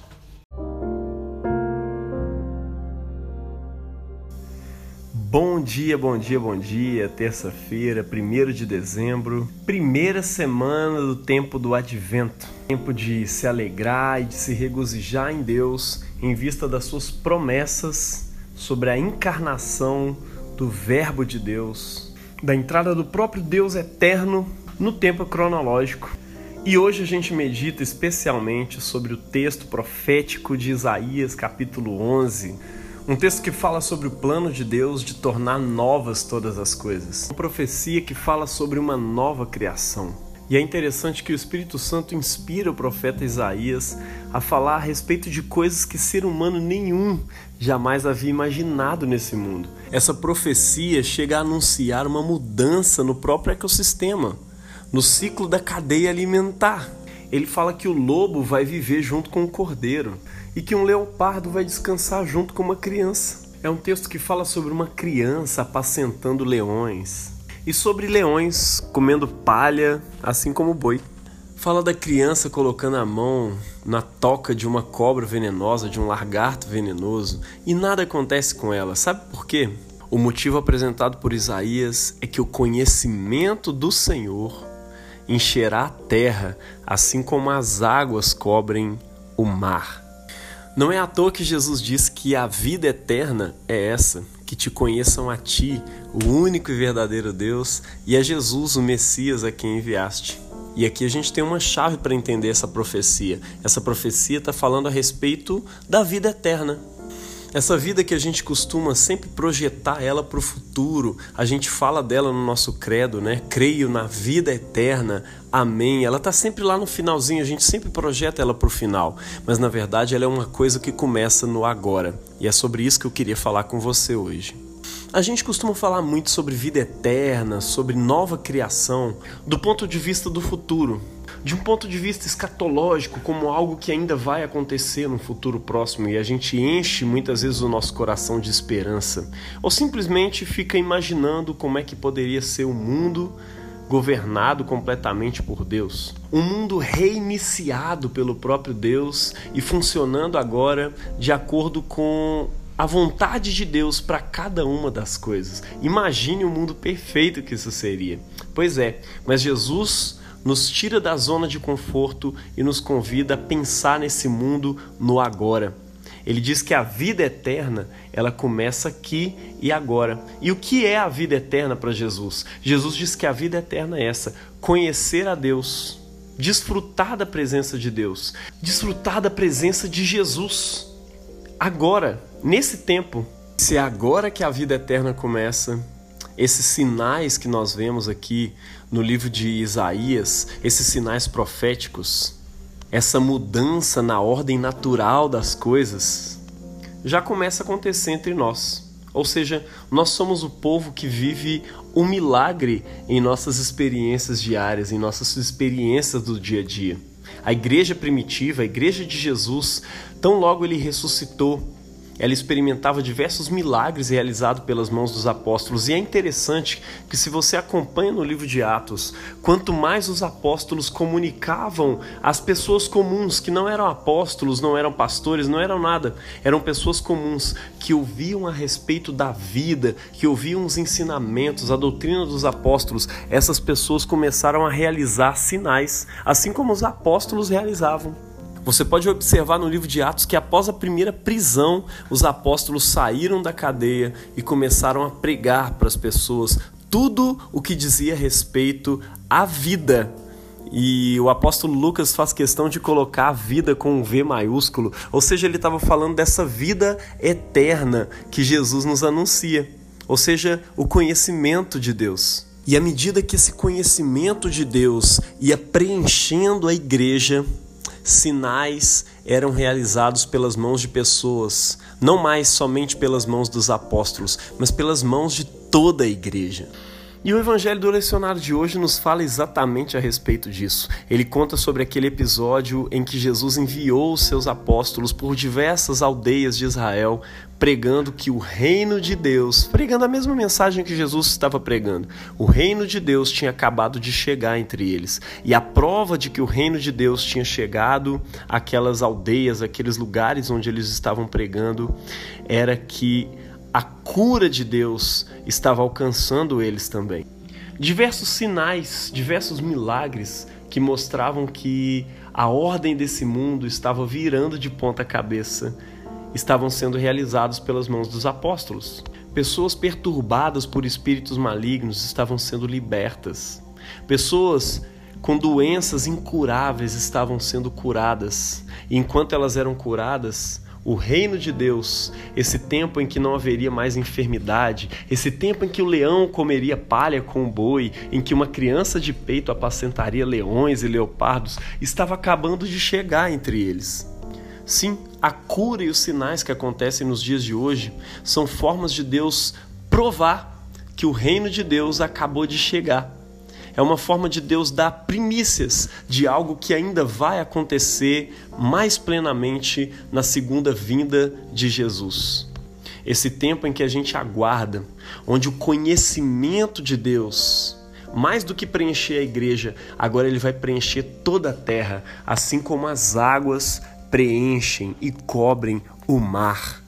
Bom 5.28 5.60
dia, 5.60 5.98
bom 5.98 6.20
dia, 6.20 6.40
bom 6.40 6.56
dia. 6.56 7.10
Terça-feira, 7.10 8.06
1 8.06 8.52
de 8.52 8.64
dezembro, 8.64 9.50
primeira 9.66 10.22
semana 10.22 11.02
do 11.02 11.16
tempo 11.16 11.58
do 11.58 11.74
advento. 11.74 12.48
Tempo 12.68 12.94
de 12.94 13.28
se 13.28 13.48
alegrar 13.48 14.22
e 14.22 14.26
de 14.26 14.36
se 14.36 14.54
regozijar 14.54 15.32
em 15.32 15.42
Deus 15.42 16.06
em 16.22 16.36
vista 16.36 16.68
das 16.68 16.86
suas 16.86 17.10
promessas 17.10 18.34
sobre 18.54 18.92
a 18.92 18.98
encarnação 19.00 20.16
do 20.56 20.70
Verbo 20.70 21.26
de 21.26 21.40
Deus, 21.40 22.16
da 22.44 22.54
entrada 22.54 22.94
do 22.94 23.04
próprio 23.04 23.42
Deus 23.42 23.74
eterno 23.74 24.48
no 24.80 24.92
tempo 24.92 25.26
cronológico. 25.26 26.16
E 26.64 26.78
hoje 26.78 27.02
a 27.02 27.06
gente 27.06 27.34
medita 27.34 27.82
especialmente 27.82 28.80
sobre 28.80 29.16
o 29.16 29.18
texto 29.18 29.66
profético 29.66 30.56
de 30.56 30.70
Isaías, 30.70 31.34
capítulo 31.34 32.00
11 32.00 32.85
um 33.08 33.16
texto 33.16 33.44
que 33.44 33.52
fala 33.52 33.82
sobre 33.82 34.08
o 34.08 34.12
plano 34.12 34.52
de 34.52 34.64
Deus 34.64 35.04
de 35.04 35.14
tornar 35.14 35.60
novas 35.60 36.24
todas 36.24 36.58
as 36.58 36.74
coisas. 36.74 37.28
Uma 37.30 37.36
profecia 37.36 38.02
que 38.02 38.16
fala 38.16 38.48
sobre 38.48 38.80
uma 38.80 38.98
nova 38.98 39.46
criação. 39.46 40.16
E 40.50 40.58
é 40.58 40.60
interessante 40.60 41.24
que 41.24 41.32
o 41.32 41.36
Espírito 41.36 41.78
Santo 41.78 42.16
inspira 42.16 42.70
o 42.70 42.74
profeta 42.74 43.24
Isaías 43.24 43.98
a 44.34 44.42
falar 44.42 44.76
a 44.76 44.80
respeito 44.80 45.30
de 45.30 45.44
coisas 45.44 45.86
que 45.86 46.00
ser 46.00 46.26
humano 46.26 46.60
nenhum 46.60 47.20
jamais 47.60 48.08
havia 48.08 48.30
imaginado 48.30 49.06
nesse 49.06 49.36
mundo. 49.36 49.70
Essa 49.92 50.14
profecia 50.14 51.04
chega 51.04 51.38
a 51.38 51.42
anunciar 51.42 52.08
uma 52.08 52.24
mudança 52.24 53.04
no 53.04 53.14
próprio 53.14 53.54
ecossistema, 53.54 54.36
no 54.92 55.02
ciclo 55.02 55.48
da 55.48 55.60
cadeia 55.60 56.10
alimentar. 56.10 56.90
Ele 57.32 57.46
fala 57.46 57.74
que 57.74 57.88
o 57.88 57.94
lobo 57.94 58.42
vai 58.42 58.64
viver 58.64 59.02
junto 59.02 59.30
com 59.30 59.44
o 59.44 59.48
cordeiro 59.48 60.18
e 60.56 60.62
que 60.62 60.76
um 60.76 60.84
leopardo 60.84 61.50
vai 61.50 61.66
descansar 61.66 62.26
junto 62.26 62.54
com 62.54 62.64
uma 62.64 62.76
criança. 62.76 63.46
É 63.64 63.70
um 63.70 63.78
texto 63.78 64.10
que 64.10 64.20
fala 64.20 64.46
sobre 64.46 64.72
uma 64.72 64.88
criança 64.88 65.64
apacentando 65.64 66.44
leões 66.44 67.32
e 67.66 67.74
sobre 67.74 68.08
leões 68.08 68.80
comendo 68.94 69.28
palha, 69.28 70.02
assim 70.22 70.54
como 70.54 70.72
o 70.72 70.76
boi. 70.76 71.02
Fala 71.56 71.82
da 71.82 71.94
criança 71.94 72.50
colocando 72.50 72.98
a 72.98 73.06
mão 73.06 73.58
na 73.84 74.02
toca 74.02 74.54
de 74.54 74.68
uma 74.68 74.84
cobra 74.84 75.26
venenosa, 75.26 75.90
de 75.90 76.00
um 76.00 76.06
lagarto 76.06 76.68
venenoso, 76.68 77.42
e 77.66 77.74
nada 77.74 78.04
acontece 78.04 78.54
com 78.54 78.72
ela. 78.72 78.96
Sabe 78.96 79.22
por 79.32 79.48
quê? 79.48 79.72
O 80.12 80.18
motivo 80.18 80.58
apresentado 80.58 81.18
por 81.18 81.34
Isaías 81.34 82.16
é 82.22 82.28
que 82.28 82.40
o 82.40 82.46
conhecimento 82.46 83.74
do 83.74 83.92
Senhor 83.92 84.64
encherá 85.28 85.86
a 85.86 85.90
terra, 85.90 86.58
assim 86.86 87.22
como 87.24 87.50
as 87.50 87.82
águas 87.82 88.34
cobrem 88.34 89.00
o 89.38 89.46
mar. 89.46 90.04
Não 90.76 90.92
é 90.92 91.00
à 91.00 91.08
toa 91.08 91.32
que 91.32 91.44
Jesus 91.44 91.82
diz 91.82 92.10
que 92.10 92.36
a 92.36 92.48
vida 92.48 92.88
eterna 92.88 93.56
é 93.68 93.88
essa, 93.88 94.24
que 94.46 94.56
te 94.56 94.70
conheçam 94.70 95.30
a 95.30 95.38
ti, 95.38 95.82
o 96.14 96.28
único 96.28 96.70
e 96.70 96.76
verdadeiro 96.76 97.32
Deus, 97.32 97.82
e 98.06 98.16
a 98.16 98.22
Jesus, 98.22 98.76
o 98.76 98.82
Messias, 98.82 99.44
a 99.44 99.52
quem 99.52 99.78
enviaste. 99.78 100.40
E 100.76 100.86
aqui 100.86 101.06
a 101.06 101.10
gente 101.10 101.32
tem 101.32 101.44
uma 101.44 101.60
chave 101.60 101.98
para 101.98 102.14
entender 102.14 102.50
essa 102.50 102.68
profecia. 102.68 103.40
Essa 103.64 103.80
profecia 103.80 104.40
está 104.40 104.52
falando 104.52 104.88
a 104.88 104.92
respeito 104.92 105.64
da 105.88 106.04
vida 106.04 106.30
eterna. 106.30 106.78
Essa 107.56 107.78
vida 107.78 108.04
que 108.04 108.14
a 108.14 108.20
gente 108.20 108.44
costuma 108.44 108.94
sempre 108.94 109.30
projetar 109.30 110.04
ela 110.04 110.22
para 110.22 110.38
o 110.38 110.42
futuro, 110.42 111.16
a 111.34 111.46
gente 111.46 111.70
fala 111.70 112.04
dela 112.04 112.34
no 112.34 112.46
nosso 112.46 112.74
credo, 112.74 113.22
né? 113.22 113.42
Creio 113.48 113.88
na 113.88 114.04
vida 114.04 114.54
eterna, 114.54 115.24
amém. 115.50 116.04
Ela 116.04 116.18
está 116.18 116.34
sempre 116.34 116.66
lá 116.66 116.78
no 116.78 116.86
finalzinho, 116.86 117.42
a 117.42 117.46
gente 117.46 117.64
sempre 117.64 117.90
projeta 117.90 118.42
ela 118.42 118.54
para 118.54 118.68
o 118.68 118.70
final, 118.70 119.16
mas 119.46 119.58
na 119.58 119.70
verdade 119.70 120.14
ela 120.14 120.26
é 120.26 120.28
uma 120.28 120.44
coisa 120.44 120.82
que 120.82 120.92
começa 120.92 121.48
no 121.48 121.64
agora. 121.64 122.20
E 122.42 122.46
é 122.46 122.52
sobre 122.52 122.84
isso 122.84 123.00
que 123.00 123.08
eu 123.08 123.12
queria 123.12 123.38
falar 123.38 123.64
com 123.64 123.80
você 123.80 124.18
hoje. 124.18 124.54
A 125.14 125.22
gente 125.22 125.42
costuma 125.42 125.74
falar 125.74 126.02
muito 126.02 126.32
sobre 126.32 126.54
vida 126.54 126.80
eterna, 126.80 127.62
sobre 127.62 127.96
nova 127.96 128.38
criação, 128.38 129.16
do 129.48 129.58
ponto 129.58 129.88
de 129.88 129.98
vista 129.98 130.30
do 130.30 130.42
futuro, 130.42 131.02
de 131.46 131.54
um 131.54 131.60
ponto 131.60 131.88
de 131.88 132.00
vista 132.00 132.26
escatológico, 132.26 133.20
como 133.20 133.50
algo 133.50 133.78
que 133.78 133.92
ainda 133.92 134.16
vai 134.16 134.44
acontecer 134.44 135.08
no 135.08 135.20
futuro 135.20 135.60
próximo 135.60 136.10
e 136.10 136.18
a 136.18 136.24
gente 136.24 136.60
enche 136.60 137.06
muitas 137.06 137.44
vezes 137.44 137.62
o 137.62 137.70
nosso 137.70 137.94
coração 137.94 138.40
de 138.40 138.50
esperança, 138.50 139.32
ou 139.62 139.70
simplesmente 139.70 140.44
fica 140.44 140.76
imaginando 140.76 141.54
como 141.54 141.78
é 141.78 141.84
que 141.84 141.96
poderia 141.96 142.42
ser 142.42 142.66
o 142.66 142.74
mundo 142.74 143.32
governado 143.88 144.64
completamente 144.64 145.44
por 145.44 145.64
Deus. 145.64 146.16
Um 146.34 146.42
mundo 146.42 146.80
reiniciado 146.80 148.10
pelo 148.10 148.34
próprio 148.34 148.74
Deus 148.74 149.36
e 149.54 149.62
funcionando 149.62 150.40
agora 150.40 150.96
de 151.20 151.32
acordo 151.32 151.84
com 151.84 152.50
a 152.76 152.88
vontade 152.88 153.54
de 153.54 153.66
Deus 153.66 154.02
para 154.02 154.20
cada 154.20 154.66
uma 154.66 154.90
das 154.90 155.16
coisas. 155.16 155.62
Imagine 155.80 156.44
o 156.44 156.48
um 156.48 156.52
mundo 156.52 156.74
perfeito 156.74 157.44
que 157.44 157.54
isso 157.54 157.70
seria. 157.70 158.20
Pois 158.56 158.80
é, 158.80 159.00
mas 159.28 159.44
Jesus 159.44 160.25
nos 160.46 160.70
tira 160.70 161.02
da 161.02 161.18
zona 161.18 161.48
de 161.48 161.60
conforto 161.60 162.36
e 162.56 162.62
nos 162.62 162.80
convida 162.80 163.34
a 163.34 163.38
pensar 163.38 164.00
nesse 164.00 164.30
mundo 164.30 164.78
no 165.00 165.20
agora. 165.20 165.76
Ele 166.24 166.40
diz 166.40 166.62
que 166.62 166.74
a 166.74 166.84
vida 166.84 167.24
eterna, 167.24 167.88
ela 168.14 168.32
começa 168.32 168.90
aqui 168.90 169.36
e 169.60 169.72
agora. 169.72 170.20
E 170.42 170.52
o 170.52 170.56
que 170.56 170.86
é 170.86 170.98
a 170.98 171.08
vida 171.08 171.36
eterna 171.36 171.76
para 171.76 171.92
Jesus? 171.92 172.46
Jesus 172.62 172.96
diz 172.96 173.16
que 173.16 173.26
a 173.26 173.32
vida 173.32 173.58
eterna 173.58 173.98
é 173.98 174.06
essa: 174.06 174.36
conhecer 174.62 175.28
a 175.28 175.36
Deus, 175.36 176.00
desfrutar 176.38 177.18
da 177.18 177.26
presença 177.26 177.78
de 177.78 177.90
Deus, 177.90 178.34
desfrutar 178.62 179.22
da 179.22 179.30
presença 179.30 179.90
de 179.90 180.06
Jesus. 180.06 180.88
Agora, 181.60 182.22
nesse 182.44 182.78
tempo, 182.78 183.26
se 183.58 183.78
é 183.78 183.80
agora 183.80 184.30
que 184.30 184.44
a 184.44 184.50
vida 184.50 184.76
eterna 184.76 185.14
começa, 185.14 185.80
esses 186.38 186.66
sinais 186.66 187.38
que 187.38 187.48
nós 187.48 187.74
vemos 187.74 188.10
aqui 188.10 188.54
no 188.92 189.02
livro 189.02 189.30
de 189.30 189.48
Isaías, 189.48 190.48
esses 190.64 190.88
sinais 190.88 191.28
proféticos, 191.28 192.36
essa 192.92 193.20
mudança 193.20 194.02
na 194.02 194.20
ordem 194.20 194.58
natural 194.58 195.28
das 195.28 195.56
coisas, 195.56 196.40
já 197.04 197.22
começa 197.22 197.64
a 197.64 197.66
acontecer 197.66 198.12
entre 198.12 198.34
nós. 198.34 198.86
Ou 199.14 199.24
seja, 199.24 199.66
nós 199.90 200.10
somos 200.10 200.44
o 200.44 200.50
povo 200.50 200.92
que 200.92 201.08
vive 201.08 201.64
um 201.96 202.06
milagre 202.06 202.84
em 203.08 203.22
nossas 203.22 203.58
experiências 203.58 204.42
diárias, 204.42 204.92
em 204.92 205.00
nossas 205.00 205.38
experiências 205.38 206.22
do 206.22 206.38
dia 206.38 206.60
a 206.60 206.64
dia. 206.64 206.98
A 207.44 207.54
igreja 207.54 207.96
primitiva, 207.96 208.62
a 208.62 208.66
igreja 208.66 209.06
de 209.06 209.18
Jesus, 209.18 209.84
tão 210.20 210.40
logo 210.40 210.66
ele 210.66 210.78
ressuscitou, 210.78 211.75
ela 212.18 212.34
experimentava 212.34 213.04
diversos 213.04 213.50
milagres 213.50 214.10
realizados 214.10 214.64
pelas 214.64 214.90
mãos 214.90 215.12
dos 215.12 215.28
apóstolos. 215.28 215.90
E 215.90 215.94
é 215.94 215.98
interessante 215.98 216.82
que, 217.10 217.18
se 217.18 217.30
você 217.30 217.58
acompanha 217.58 218.12
no 218.12 218.24
livro 218.24 218.48
de 218.48 218.64
Atos, 218.64 219.14
quanto 219.42 219.74
mais 219.74 220.08
os 220.08 220.24
apóstolos 220.24 220.90
comunicavam 220.90 222.00
às 222.24 222.40
pessoas 222.40 222.88
comuns, 222.88 223.40
que 223.40 223.52
não 223.52 223.68
eram 223.68 223.88
apóstolos, 223.88 224.62
não 224.62 224.78
eram 224.78 224.92
pastores, 224.92 225.48
não 225.48 225.60
eram 225.60 225.80
nada, 225.80 226.16
eram 226.44 226.60
pessoas 226.60 227.02
comuns 227.02 227.56
que 227.80 227.94
ouviam 227.94 228.48
a 228.48 228.52
respeito 228.52 229.12
da 229.12 229.32
vida, 229.32 229.96
que 230.14 230.26
ouviam 230.26 230.66
os 230.66 230.78
ensinamentos, 230.78 231.70
a 231.70 231.76
doutrina 231.76 232.26
dos 232.26 232.46
apóstolos, 232.46 233.08
essas 233.30 233.60
pessoas 233.60 234.06
começaram 234.06 234.66
a 234.66 234.72
realizar 234.72 235.36
sinais, 235.36 236.08
assim 236.24 236.54
como 236.54 236.72
os 236.72 236.84
apóstolos 236.84 237.50
realizavam. 237.50 238.35
Você 238.66 238.84
pode 238.84 239.08
observar 239.08 239.60
no 239.60 239.70
livro 239.70 239.88
de 239.88 240.02
Atos 240.02 240.26
que 240.26 240.36
após 240.36 240.68
a 240.68 240.74
primeira 240.74 241.14
prisão, 241.14 241.86
os 242.10 242.24
apóstolos 242.24 242.84
saíram 242.84 243.40
da 243.40 243.54
cadeia 243.54 244.12
e 244.36 244.42
começaram 244.42 245.04
a 245.04 245.12
pregar 245.12 245.76
para 245.76 245.88
as 245.88 245.96
pessoas 245.96 246.58
tudo 246.90 247.38
o 247.54 247.62
que 247.62 247.76
dizia 247.76 248.16
respeito 248.16 249.00
à 249.30 249.46
vida. 249.46 250.12
E 250.72 251.20
o 251.20 251.30
apóstolo 251.30 251.76
Lucas 251.76 252.16
faz 252.16 252.34
questão 252.34 252.68
de 252.68 252.80
colocar 252.80 253.28
a 253.28 253.34
vida 253.34 253.76
com 253.76 254.00
um 254.00 254.04
V 254.04 254.24
maiúsculo, 254.24 254.92
ou 255.12 255.22
seja, 255.22 255.46
ele 255.46 255.58
estava 255.58 255.80
falando 255.80 256.16
dessa 256.16 256.44
vida 256.44 256.98
eterna 257.20 258.10
que 258.32 258.44
Jesus 258.44 258.84
nos 258.84 259.04
anuncia, 259.04 259.70
ou 260.08 260.18
seja, 260.18 260.64
o 260.76 260.88
conhecimento 260.88 261.80
de 261.80 261.94
Deus. 261.94 262.48
E 262.66 262.76
à 262.76 262.82
medida 262.82 263.22
que 263.22 263.36
esse 263.36 263.54
conhecimento 263.54 264.50
de 264.50 264.66
Deus 264.66 265.22
ia 265.40 265.56
preenchendo 265.56 266.68
a 266.68 266.74
igreja, 266.74 267.46
sinais 268.06 269.04
eram 269.26 269.50
realizados 269.50 270.26
pelas 270.26 270.56
mãos 270.56 270.80
de 270.80 270.88
pessoas, 270.88 271.80
não 272.00 272.18
mais 272.18 272.48
somente 272.48 272.96
pelas 272.96 273.26
mãos 273.26 273.50
dos 273.50 273.70
apóstolos, 273.70 274.38
mas 274.60 274.70
pelas 274.70 275.02
mãos 275.02 275.34
de 275.34 275.44
toda 275.44 276.04
a 276.04 276.08
igreja. 276.08 276.70
E 277.26 277.34
o 277.34 277.40
evangelho 277.40 277.80
do 277.80 277.90
lecionário 277.90 278.40
de 278.40 278.54
hoje 278.54 278.78
nos 278.78 279.00
fala 279.00 279.24
exatamente 279.24 279.98
a 279.98 280.00
respeito 280.00 280.48
disso. 280.48 280.88
Ele 281.10 281.26
conta 281.26 281.58
sobre 281.58 281.82
aquele 281.82 282.06
episódio 282.06 282.88
em 282.92 283.04
que 283.04 283.18
Jesus 283.18 283.58
enviou 283.58 284.16
seus 284.16 284.46
apóstolos 284.46 285.12
por 285.12 285.36
diversas 285.36 286.04
aldeias 286.04 286.56
de 286.56 286.66
Israel, 286.66 287.24
pregando 287.58 288.12
que 288.12 288.30
o 288.30 288.38
reino 288.38 289.02
de 289.02 289.16
Deus, 289.16 289.64
pregando 289.64 290.06
a 290.06 290.08
mesma 290.08 290.36
mensagem 290.36 290.84
que 290.84 290.96
Jesus 290.96 291.26
estava 291.26 291.60
pregando, 291.60 292.08
o 292.38 292.46
reino 292.46 292.86
de 292.86 293.00
Deus 293.00 293.32
tinha 293.32 293.50
acabado 293.50 294.00
de 294.00 294.12
chegar 294.12 294.60
entre 294.60 294.94
eles. 294.94 295.20
E 295.44 295.52
a 295.52 295.60
prova 295.60 296.20
de 296.20 296.30
que 296.30 296.42
o 296.42 296.46
reino 296.46 296.78
de 296.78 296.92
Deus 296.92 297.24
tinha 297.24 297.44
chegado 297.44 298.22
àquelas 298.48 299.02
aldeias, 299.02 299.64
aqueles 299.64 299.98
lugares 299.98 300.52
onde 300.52 300.70
eles 300.70 300.90
estavam 300.90 301.26
pregando, 301.28 301.92
era 302.48 302.78
que 302.78 303.28
a 303.76 303.82
cura 303.82 304.50
de 304.50 304.64
Deus 304.64 305.26
estava 305.46 305.82
alcançando 305.82 306.62
eles 306.62 306.88
também. 306.88 307.26
Diversos 307.78 308.30
sinais, 308.30 309.12
diversos 309.14 309.60
milagres 309.60 310.48
que 310.70 310.80
mostravam 310.80 311.46
que 311.46 312.08
a 312.34 312.48
ordem 312.48 312.96
desse 312.96 313.26
mundo 313.26 313.68
estava 313.68 314.06
virando 314.06 314.58
de 314.58 314.70
ponta 314.70 315.04
cabeça, 315.04 315.78
estavam 316.34 316.70
sendo 316.70 316.98
realizados 316.98 317.60
pelas 317.60 317.90
mãos 317.90 318.08
dos 318.08 318.26
apóstolos. 318.26 319.04
Pessoas 319.34 319.76
perturbadas 319.76 320.66
por 320.66 320.86
espíritos 320.86 321.38
malignos 321.38 322.06
estavam 322.06 322.38
sendo 322.38 322.66
libertas. 322.66 323.62
Pessoas 324.08 324.86
com 325.22 325.38
doenças 325.38 326.08
incuráveis 326.08 326.94
estavam 326.94 327.42
sendo 327.42 327.70
curadas. 327.70 328.64
E 328.90 328.96
enquanto 328.96 329.36
elas 329.36 329.58
eram 329.58 329.76
curadas, 329.76 330.62
o 330.86 330.94
reino 330.94 331.36
de 331.36 331.52
Deus, 331.52 332.14
esse 332.38 332.60
tempo 332.60 333.02
em 333.02 333.08
que 333.08 333.20
não 333.20 333.34
haveria 333.34 333.72
mais 333.72 333.98
enfermidade, 333.98 334.88
esse 335.10 335.32
tempo 335.32 335.66
em 335.66 335.68
que 335.68 335.82
o 335.82 335.86
leão 335.86 336.28
comeria 336.28 336.78
palha 336.78 337.24
com 337.24 337.44
o 337.44 337.52
boi, 337.52 337.92
em 338.12 338.22
que 338.22 338.36
uma 338.36 338.46
criança 338.46 339.00
de 339.00 339.12
peito 339.12 339.52
apacentaria 339.52 340.24
leões 340.24 340.84
e 340.84 340.88
leopardos, 340.88 341.58
estava 341.82 342.14
acabando 342.14 342.68
de 342.68 342.80
chegar 342.80 343.32
entre 343.32 343.60
eles. 343.60 344.08
Sim, 344.64 344.96
a 345.20 345.32
cura 345.32 345.84
e 345.84 345.90
os 345.90 345.98
sinais 345.98 346.44
que 346.44 346.52
acontecem 346.52 347.08
nos 347.08 347.22
dias 347.22 347.44
de 347.44 347.56
hoje 347.56 347.92
são 348.24 348.46
formas 348.46 348.94
de 348.94 349.04
Deus 349.04 349.56
provar 349.90 350.68
que 350.96 351.08
o 351.08 351.12
reino 351.12 351.50
de 351.50 351.64
Deus 351.64 352.00
acabou 352.00 352.46
de 352.46 352.60
chegar 352.60 353.15
é 353.76 353.82
uma 353.82 353.98
forma 353.98 354.30
de 354.30 354.40
Deus 354.40 354.72
dar 354.72 354.92
primícias 354.92 355.90
de 356.08 356.28
algo 356.28 356.56
que 356.56 356.74
ainda 356.74 357.04
vai 357.04 357.40
acontecer 357.40 358.34
mais 358.58 358.98
plenamente 358.98 359.92
na 360.12 360.24
segunda 360.24 360.74
vinda 360.74 361.34
de 361.52 361.68
Jesus. 361.68 362.48
Esse 363.06 363.30
tempo 363.30 363.68
em 363.68 363.74
que 363.74 363.84
a 363.84 363.88
gente 363.88 364.16
aguarda, 364.16 364.84
onde 365.28 365.50
o 365.50 365.52
conhecimento 365.52 366.82
de 366.82 366.96
Deus, 366.96 367.78
mais 368.16 368.44
do 368.44 368.56
que 368.56 368.66
preencher 368.66 369.20
a 369.20 369.24
igreja, 369.24 369.76
agora 370.00 370.28
ele 370.28 370.40
vai 370.40 370.54
preencher 370.54 371.04
toda 371.04 371.50
a 371.50 371.54
terra, 371.54 372.04
assim 372.26 372.62
como 372.62 372.88
as 372.88 373.16
águas 373.18 373.82
preenchem 374.10 374.96
e 375.02 375.12
cobrem 375.12 375.82
o 376.08 376.18
mar. 376.20 376.82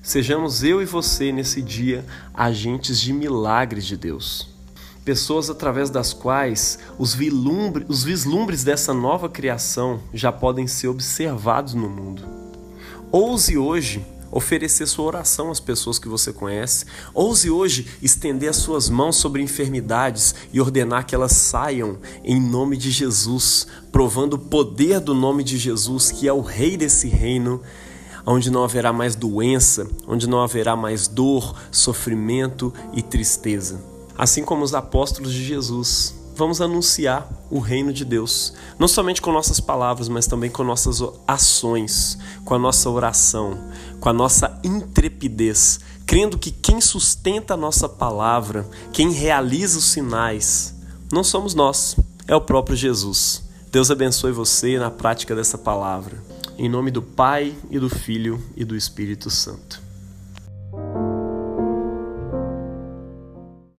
Sejamos 0.00 0.62
eu 0.62 0.80
e 0.80 0.84
você 0.84 1.32
nesse 1.32 1.60
dia 1.60 2.04
agentes 2.32 3.00
de 3.00 3.12
milagres 3.12 3.84
de 3.84 3.96
Deus 3.96 4.51
pessoas 5.04 5.50
através 5.50 5.90
das 5.90 6.12
quais 6.12 6.78
os, 6.98 7.14
vilumbre, 7.14 7.84
os 7.88 8.04
vislumbres 8.04 8.62
dessa 8.62 8.94
nova 8.94 9.28
criação 9.28 10.00
já 10.14 10.30
podem 10.30 10.66
ser 10.66 10.88
observados 10.88 11.74
no 11.74 11.88
mundo. 11.88 12.22
Ouse 13.10 13.58
hoje 13.58 14.04
oferecer 14.30 14.86
sua 14.86 15.04
oração 15.04 15.50
às 15.50 15.60
pessoas 15.60 15.98
que 15.98 16.08
você 16.08 16.32
conhece. 16.32 16.86
Ouse 17.12 17.50
hoje 17.50 17.86
estender 18.00 18.48
as 18.48 18.56
suas 18.56 18.88
mãos 18.88 19.16
sobre 19.16 19.42
enfermidades 19.42 20.34
e 20.52 20.60
ordenar 20.60 21.04
que 21.04 21.14
elas 21.14 21.32
saiam 21.32 21.98
em 22.24 22.40
nome 22.40 22.78
de 22.78 22.90
Jesus, 22.90 23.66
provando 23.92 24.34
o 24.34 24.38
poder 24.38 25.00
do 25.00 25.14
nome 25.14 25.44
de 25.44 25.58
Jesus, 25.58 26.10
que 26.10 26.26
é 26.26 26.32
o 26.32 26.40
Rei 26.40 26.78
desse 26.78 27.08
reino, 27.08 27.60
onde 28.24 28.50
não 28.50 28.64
haverá 28.64 28.92
mais 28.92 29.14
doença, 29.14 29.86
onde 30.06 30.26
não 30.26 30.40
haverá 30.40 30.74
mais 30.74 31.06
dor, 31.06 31.54
sofrimento 31.70 32.72
e 32.94 33.02
tristeza. 33.02 33.92
Assim 34.16 34.44
como 34.44 34.62
os 34.62 34.74
apóstolos 34.74 35.32
de 35.32 35.44
Jesus, 35.44 36.14
vamos 36.34 36.60
anunciar 36.60 37.28
o 37.50 37.58
reino 37.58 37.92
de 37.92 38.04
Deus, 38.04 38.52
não 38.78 38.88
somente 38.88 39.20
com 39.20 39.32
nossas 39.32 39.60
palavras, 39.60 40.08
mas 40.08 40.26
também 40.26 40.50
com 40.50 40.64
nossas 40.64 41.00
ações, 41.26 42.18
com 42.44 42.54
a 42.54 42.58
nossa 42.58 42.88
oração, 42.88 43.58
com 44.00 44.08
a 44.08 44.12
nossa 44.12 44.58
intrepidez, 44.64 45.80
crendo 46.06 46.38
que 46.38 46.50
quem 46.50 46.80
sustenta 46.80 47.54
a 47.54 47.56
nossa 47.56 47.88
palavra, 47.88 48.68
quem 48.92 49.10
realiza 49.10 49.78
os 49.78 49.84
sinais, 49.84 50.74
não 51.12 51.22
somos 51.22 51.54
nós, 51.54 51.96
é 52.26 52.34
o 52.34 52.40
próprio 52.40 52.76
Jesus. 52.76 53.42
Deus 53.70 53.90
abençoe 53.90 54.32
você 54.32 54.78
na 54.78 54.90
prática 54.90 55.34
dessa 55.34 55.58
palavra. 55.58 56.22
Em 56.58 56.68
nome 56.68 56.90
do 56.90 57.02
Pai 57.02 57.54
e 57.70 57.78
do 57.78 57.88
Filho 57.88 58.42
e 58.54 58.64
do 58.64 58.76
Espírito 58.76 59.30
Santo. 59.30 59.81